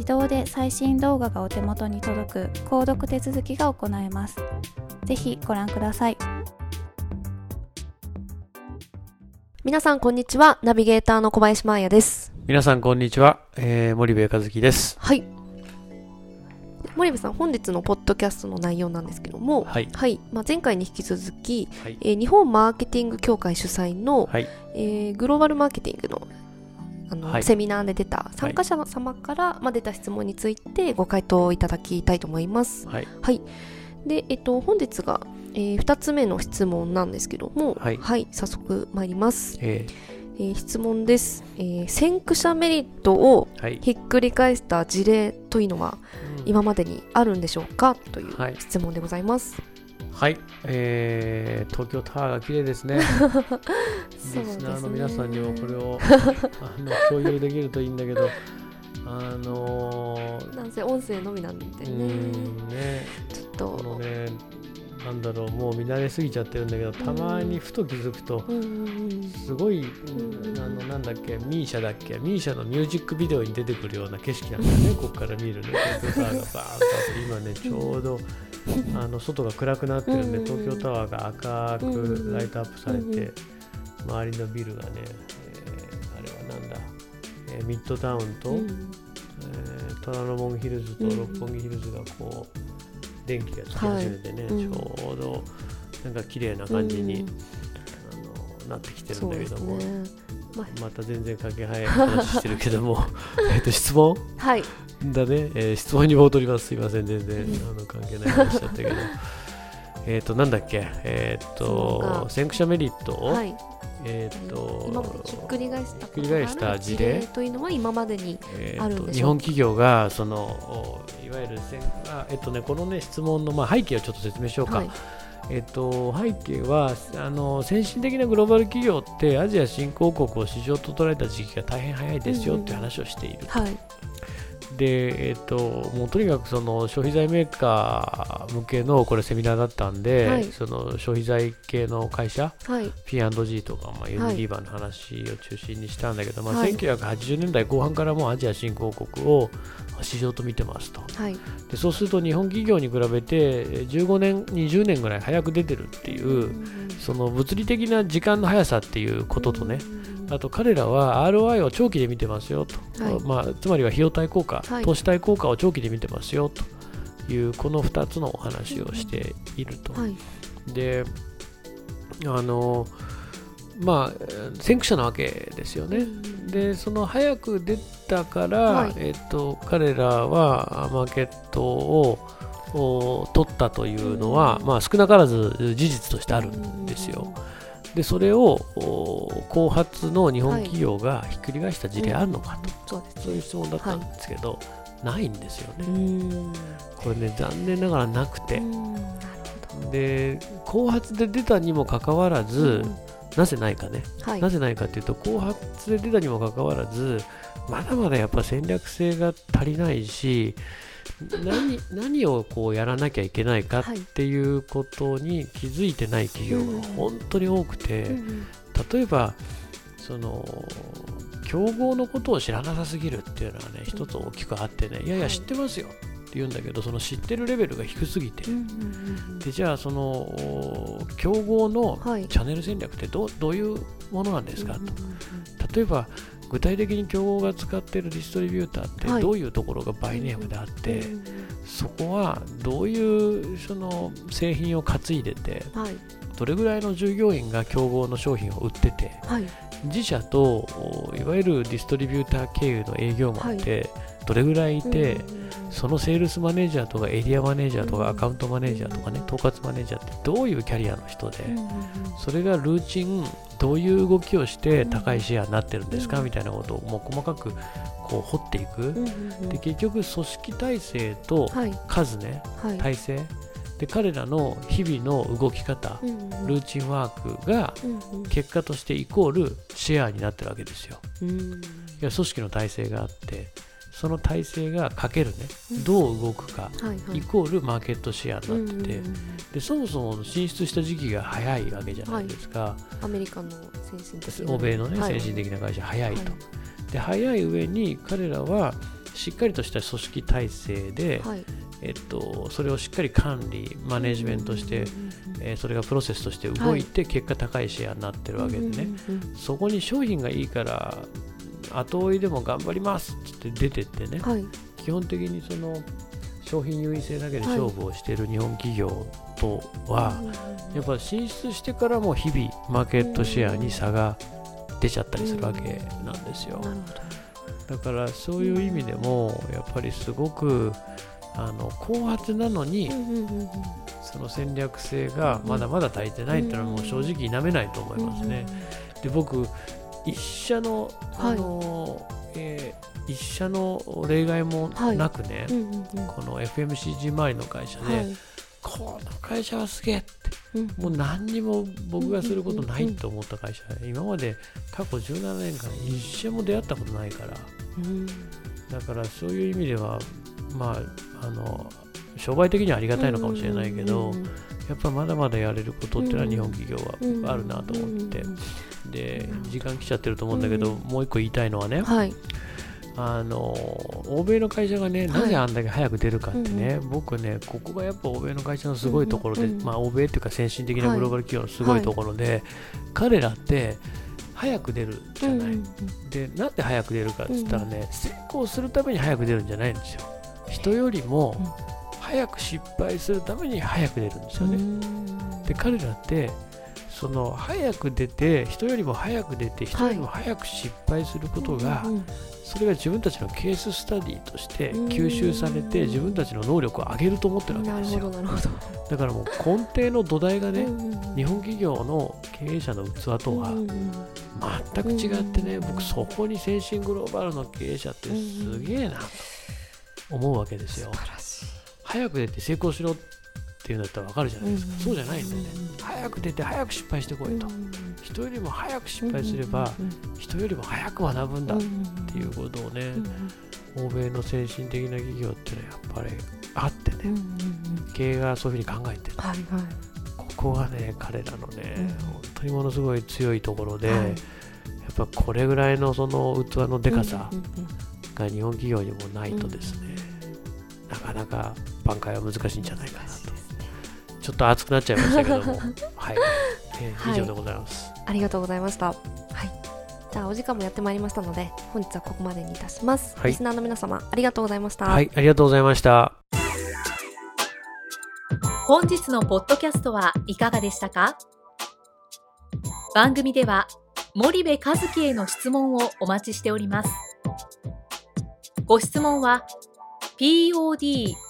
[0.00, 4.36] 自動で最新動画がお手元に届く購読手続きが行えます
[5.04, 6.16] ぜひご覧ください
[9.62, 10.58] 皆さんこんにちは。
[10.62, 12.32] ナビゲーターの小林真彩です。
[12.46, 14.96] 皆さんこんにちは、えー、森部和樹です。
[14.98, 15.22] はい。
[16.96, 19.88] 森部さん、本日のポッドキャストの内容なんですけども、はい
[20.32, 26.26] まあ、前回に引き続き、はいえー日本マーケティング協会主催の、はい、えーグローバルマーケティングの
[27.10, 27.42] あの、はい。
[27.42, 32.86] セミナーで出た参加者様から、まあ、出た質問についてご回答いただきたいと思います。
[32.88, 33.40] はい、はい。
[34.06, 35.20] で、えっと、本日が、
[35.52, 37.98] え2つ目の質問なんですけども、はい。
[38.30, 39.58] 早速参ります。
[39.60, 39.86] え
[40.38, 45.98] えー質問です、えー先駆者メリットをー、はい、ひっくり返した事例というのは
[46.38, 46.48] うん。
[46.48, 47.94] 今までにあるんでしょうか？
[48.12, 48.56] というはい。
[48.58, 49.60] 質問でございます。
[50.12, 53.00] はい、えー、東京タワーが綺麗ですね。
[54.16, 54.44] すね。
[54.44, 55.98] スナーの皆さんにもこれを
[56.60, 58.28] あの共有できるといいんだけど、
[59.06, 64.26] あのー、なんせ音声のみなんでね、んね、ちょっことのね、
[65.04, 68.44] なんだろう、もう見慣れすぎちゃってるんだけど、たまにふと気づくと、
[69.46, 69.84] すごい、ん
[70.58, 75.68] あのなんだっけ、ミーシャだっけ、ミーシャのミュージックビデオに出てくるような景色なんだよね、 ここから見るね、
[76.00, 76.78] 東京タワーがバーンとあっ
[77.14, 78.20] て、今ね、ちょうど
[78.94, 83.32] あの外が暗くなってるんで、うん東京タワーが赤くライトアップされて、
[84.06, 86.76] 周りのビルがね、えーあれはなんだ、
[87.52, 88.66] えーミッドタウンと、うん。
[88.66, 92.58] えー虎ノ門ヒルズとうん六本木ヒルズがこう、
[93.30, 94.52] 電気がつき始めてね、はい。
[94.52, 94.72] うん。
[94.72, 95.44] ちょうど
[96.04, 97.28] なんか綺麗な感じに、うん。
[97.28, 97.32] あ
[98.68, 99.76] のなってきてるんだけども。
[99.76, 99.84] ね。
[100.56, 103.04] ままた全然関係ない話してるけども
[103.54, 104.16] えっと質問？
[104.36, 104.62] はい。
[105.04, 106.66] だね、えー質問に戻ります。
[106.66, 107.06] すいません。
[107.06, 107.54] 全然うん。
[107.76, 108.90] あの関係ない話しちゃったけど。
[110.06, 110.88] えっとなんだっけ？
[111.04, 112.26] えっそうとか。
[112.28, 113.54] 先駆者メリットを、はい。
[114.04, 118.38] えっと今までひっくり返したひっくり返した事例というのは今までに
[118.78, 124.90] あるんでしょう日本企業がそのおいわゆる先あえっとねこのね質問のまあ背景をちょっと説明しようか、はい。
[125.48, 133.76] えっと、背景はあの先進的なグローバル企業ってアジア新興国を市場と捉えた時期が大変早いですよっていう話をしている、はい。
[134.76, 135.56] で、えっと、
[135.94, 140.44] もうとにかくその消費財メーカー向けのこれセミナーだったんで、はい。
[140.44, 142.90] その消費財系の会社はい。
[143.06, 146.72] P&G とか、まあ、ユニリーバーの話を中心にしたんだけど、まあ、はい。
[146.74, 149.50] 1980年代後半からもうアジア新興国を
[150.02, 151.02] 市場と見てますと。
[151.14, 151.36] はい。
[151.70, 156.50] でそうすると日本企業に比べてえー15年20年ぐらい早く出てるっていう、
[156.98, 159.78] その物理的な時間の速さっていうこととね、
[160.30, 166.62] あと彼らは ROI を長期で見てますよと、はいまあ、つまりは費用対効果、はい投資対効果を長期で見てますよと
[167.32, 169.92] いうこの2つのお話をしていると。
[169.92, 170.16] はい。
[170.72, 171.04] で
[172.26, 172.86] あの
[173.80, 176.06] まあ先駆者なわけですよね。
[176.46, 177.78] でその早く出
[178.08, 182.18] たから、はいえっと彼らはマーケットを
[183.32, 187.32] 取ったというのは、まあ、少なからず事実としてあるんですよ。
[187.94, 188.60] でそれを
[189.48, 194.58] 後発の日本企業がひっくり返した事例あるのかと、はいそういう質問だったんですけど、は
[195.02, 196.52] い、ないんですよね。
[196.96, 198.62] これね残念ながらなくて。
[199.90, 202.84] で後発で出たにもかかわらず、
[203.36, 207.20] なぜないかね、はい、なぜないかというと後発で出たにもかかわらず
[207.68, 210.54] まだまだやっぱ戦略性が足りないし
[211.44, 218.16] 何何をこうやらなきゃいけないかっていうことに気づいてない企業が本当に多くて、
[218.92, 219.34] 例えば
[219.96, 220.64] その
[221.44, 228.44] 競合のことを知らなさすぎるっていうのはね一つ大きくあってねいやいや知ってますよって言うんだけどその知ってるレベルが低すぎて、
[229.44, 231.98] でじゃあその競合の
[232.28, 233.78] チャンネル戦略ってどどういう
[234.10, 234.74] ものなんですか？
[234.74, 234.80] と
[235.74, 236.08] 例えば
[236.50, 241.02] 具体的に競合が使っているディストリビューターってどういうところがバイネームであって、はい、
[241.64, 245.96] そこはどういうその製品を担いでて、はい、
[246.36, 249.44] どれぐらいの従業員が競合の商品を売ってて、はい、
[249.84, 250.66] 自社と
[251.16, 253.88] いわゆるディストリビューター経由の営業マンって
[254.26, 255.18] どれぐらいいて、
[255.70, 261.38] そのセールスマネージャーとかエリアマネージャーとかアカウントマネージャーとかね統括マネージャーってどういうキャリアの人で、
[262.18, 263.24] それがルーチン
[263.58, 267.52] どういう動きをして高いシェアになってるんですかみたいなことをもう細かく
[268.04, 268.94] こう掘っていく、
[269.48, 271.50] で結局組織体制と
[271.86, 272.42] 数ね、
[272.78, 273.20] 体制。
[273.78, 276.00] で彼らの日々の動き方、
[276.46, 277.72] ルーチンワークが
[278.28, 280.98] 結果としてイコールシェアになってるわけですよ。
[281.22, 283.48] いや組織の体制があって
[284.00, 285.36] その体制がかけるね、
[285.84, 286.70] どう動くか、
[287.12, 288.94] イコールマーケットシェアになって。
[288.94, 289.02] て、
[289.52, 293.50] でそもそも進出した時期が早いわけじゃないですか、アメリカの
[293.82, 296.32] 先進的欧米の、ね先進的な会社早いと、
[296.90, 298.72] で早い上に彼らは
[299.14, 301.20] しっかりとした組織体制で、
[301.82, 304.86] えっと、それをしっかり管理マネジメントして、
[305.40, 308.88] えー、それがプロセスとして動いて結果高いシェアになってるわけでね、
[309.36, 310.96] そこに商品がいいから
[311.72, 314.44] 後追いでも頑張りますって出てってね、はい、
[314.76, 315.82] 基本的にその
[316.44, 319.06] 商品優位性だけで勝負をしている日本企業
[319.36, 320.20] とは、
[320.74, 324.16] やっぱ進出してからも日々マーケットシェアに差が
[324.80, 325.60] 出ちゃったりするわけ
[326.04, 326.60] なんですよ。
[327.68, 330.72] だからそういう意味でもやっぱりすごく
[331.36, 332.90] あの後発なのに、
[334.02, 338.44] その戦略性がまだまだ足りてないっていうのはもう正直否めないと思いますね。
[339.02, 339.46] で僕
[340.06, 348.16] 一社の、あのはい、えー、一社の例外もなくね、はいうんうんうん、この FMCG 周りの会社で、はい、
[348.62, 350.08] この会社はすげえって、
[350.54, 354.36] うん、もう何にも僕がすることないと思った会社、うんうん、今まで
[354.70, 357.36] 過去17年間一社も出会ったことないから、
[357.78, 359.98] うん、だからそういう意味では
[360.56, 360.78] ま
[361.22, 361.70] ああの
[362.16, 364.12] 商売的にはありがたいのかもしれないけど、
[364.70, 366.76] やっぱまだまだやれることっていうのは日本企業
[367.24, 368.22] はあるなと思って。
[368.90, 372.12] で時間来ちゃってると思うんだけど、もう一個言いたいのはね、はい、
[372.96, 373.38] あの
[374.08, 382.42] 欧米の会社がね、なぜあんだけ早く出るかってね、うん、僕ね、ここがやっぱ欧米の会社のすごいところで、うんうん、まあ、欧米っていうか先進的なグローバル企業のすごいところで、はい、
[382.94, 383.76] 彼らって
[384.34, 385.64] 早く出るじゃない、うんうん、
[386.10, 390.00] でなんで早く出るかって言ったらね、成功するために早く出るんじゃないんですよ。
[390.48, 391.36] 人よりも
[392.10, 394.58] 早く失敗するために早く出るんですよね、
[395.46, 396.28] で彼らって
[396.90, 401.84] その早く出て人よりも早く出て人よりも早く失敗することが、
[402.44, 408.10] それが自分たちのケーススタディとして吸収されて自分たちの能力を上げると思ってるわけですよ。
[408.90, 410.66] だからもう根底の土台がね、
[411.14, 413.54] 日本企業の経営者の器とは
[414.74, 420.90] 全く違ってね、僕そこに先進グローバルの経営者ってすげえなと思うわけですよ
[421.90, 422.96] 早く出て成功しろっ
[423.64, 425.42] ていうんだったら分かるじゃないですか、そうじゃないんでね、
[425.82, 427.46] 早く出て早く失敗してこいと、
[428.02, 429.70] 人よりも早く失敗すれば、
[430.18, 432.94] 人よりも早く学ぶんだっていうことをね、
[433.76, 436.10] 欧米の先進的な企業っていうのはやっぱり
[436.54, 437.14] あってね、
[437.92, 439.64] 経営がそういうふうに考えてる、はいはい、
[440.16, 444.14] ここがね彼らのね、本当にものすごい強いところで、やっ
[444.96, 447.30] ぱこれぐらいのその器のでかさ
[448.14, 449.94] が日本企業にもないとですね、
[450.88, 451.54] なかなか
[451.94, 453.30] 挽回は難しいんじゃないかなと
[454.20, 455.58] ちょっと熱くなっちゃいましたけども、
[455.96, 456.16] はい、
[456.80, 458.86] えー、以上でございます、ありがとうございました。
[458.86, 458.96] はい。
[460.12, 463.16] じゃあお時間もやってまいりましたので、本日はここまでにいたします。
[463.16, 464.86] はい、リスナーの皆様、ありがとうございました。
[464.86, 466.12] はい、ありがとうございました。
[468.66, 471.16] 本日のポッドキャストはいかがでしたか？
[472.94, 473.66] 番組では
[474.14, 476.90] 森部和樹への質問をお待ちしております。
[478.64, 479.46] ご質問は
[480.18, 481.29] podcast